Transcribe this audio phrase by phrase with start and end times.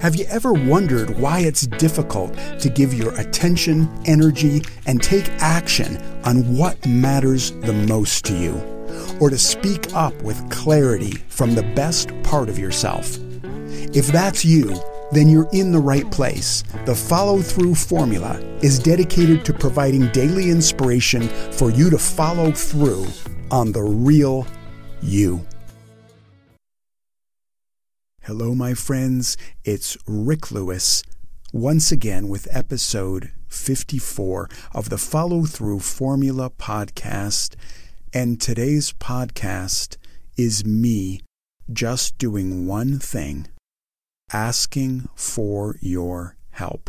[0.00, 5.98] Have you ever wondered why it's difficult to give your attention, energy, and take action
[6.24, 8.54] on what matters the most to you?
[9.20, 13.18] Or to speak up with clarity from the best part of yourself?
[13.92, 14.74] If that's you,
[15.12, 16.64] then you're in the right place.
[16.86, 23.06] The follow through formula is dedicated to providing daily inspiration for you to follow through
[23.50, 24.46] on the real
[25.02, 25.46] you.
[28.30, 29.36] Hello, my friends.
[29.64, 31.02] It's Rick Lewis
[31.52, 37.56] once again with episode 54 of the Follow Through Formula podcast.
[38.14, 39.96] And today's podcast
[40.36, 41.22] is me
[41.72, 43.48] just doing one thing
[44.32, 46.88] asking for your help.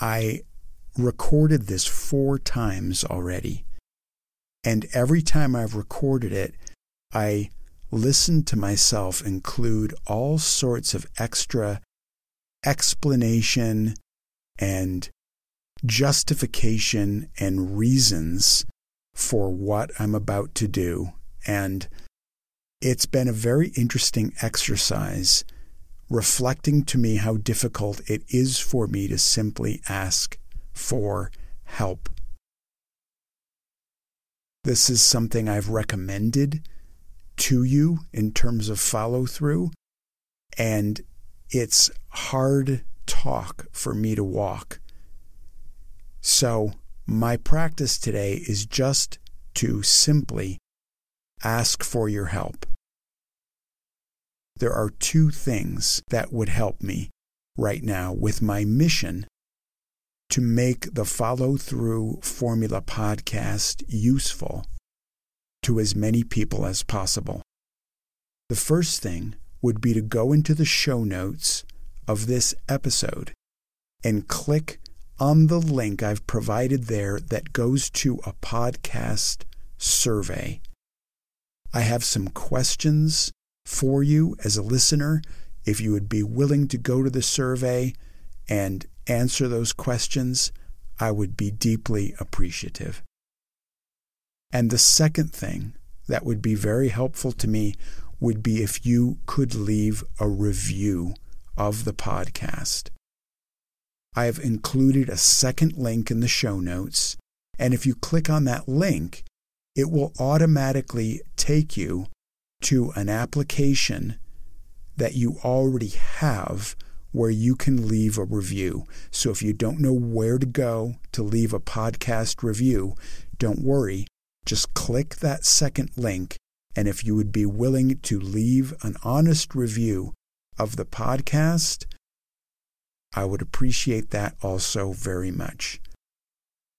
[0.00, 0.42] I
[0.96, 3.64] recorded this four times already.
[4.62, 6.54] And every time I've recorded it,
[7.12, 7.50] I
[7.90, 11.80] listen to myself include all sorts of extra
[12.64, 13.94] explanation
[14.58, 15.08] and
[15.84, 18.64] justification and reasons
[19.14, 21.12] for what I'm about to do.
[21.46, 21.88] And
[22.80, 25.44] it's been a very interesting exercise
[26.08, 30.38] reflecting to me how difficult it is for me to simply ask
[30.72, 31.30] for
[31.64, 32.08] help.
[34.64, 36.62] This is something I've recommended
[37.40, 39.70] to you in terms of follow through.
[40.58, 41.00] And
[41.50, 44.80] it's hard talk for me to walk.
[46.20, 46.72] So,
[47.06, 49.18] my practice today is just
[49.54, 50.58] to simply
[51.42, 52.66] ask for your help.
[54.56, 57.10] There are two things that would help me
[57.56, 59.26] right now with my mission
[60.28, 64.64] to make the Follow Through Formula podcast useful
[65.62, 67.42] to as many people as possible.
[68.48, 71.64] The first thing would be to go into the show notes
[72.08, 73.32] of this episode
[74.02, 74.80] and click
[75.18, 79.42] on the link I've provided there that goes to a podcast
[79.76, 80.60] survey.
[81.72, 83.30] I have some questions
[83.64, 85.22] for you as a listener.
[85.64, 87.94] If you would be willing to go to the survey
[88.48, 90.52] and answer those questions,
[90.98, 93.02] I would be deeply appreciative.
[94.52, 95.74] And the second thing
[96.08, 97.74] that would be very helpful to me
[98.18, 101.14] would be if you could leave a review
[101.56, 102.90] of the podcast.
[104.14, 107.16] I have included a second link in the show notes,
[107.58, 109.24] and if you click on that link,
[109.76, 112.06] it will automatically take you
[112.62, 114.18] to an application
[114.96, 116.74] that you already have
[117.12, 118.86] where you can leave a review.
[119.10, 122.94] So if you don't know where to go to leave a podcast review,
[123.38, 124.06] don't worry.
[124.50, 126.34] Just click that second link,
[126.74, 130.12] and if you would be willing to leave an honest review
[130.58, 131.84] of the podcast,
[133.14, 135.80] I would appreciate that also very much.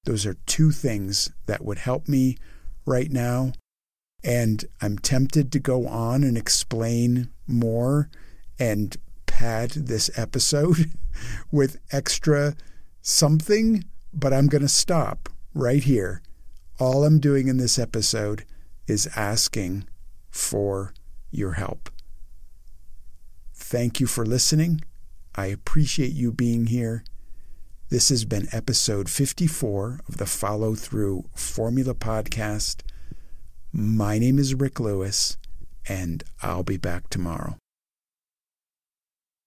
[0.03, 2.35] Those are two things that would help me
[2.85, 3.53] right now.
[4.21, 8.09] And I'm tempted to go on and explain more
[8.59, 10.91] and pad this episode
[11.53, 12.57] with extra
[13.01, 16.21] something, but I'm going to stop right here
[16.81, 18.43] all I'm doing in this episode
[18.87, 19.87] is asking
[20.31, 20.95] for
[21.29, 21.91] your help.
[23.53, 24.81] Thank you for listening.
[25.35, 27.03] I appreciate you being here.
[27.89, 32.81] This has been episode 54 of the Follow Through Formula Podcast.
[33.71, 35.37] My name is Rick Lewis,
[35.87, 37.60] and I'll be back tomorrow.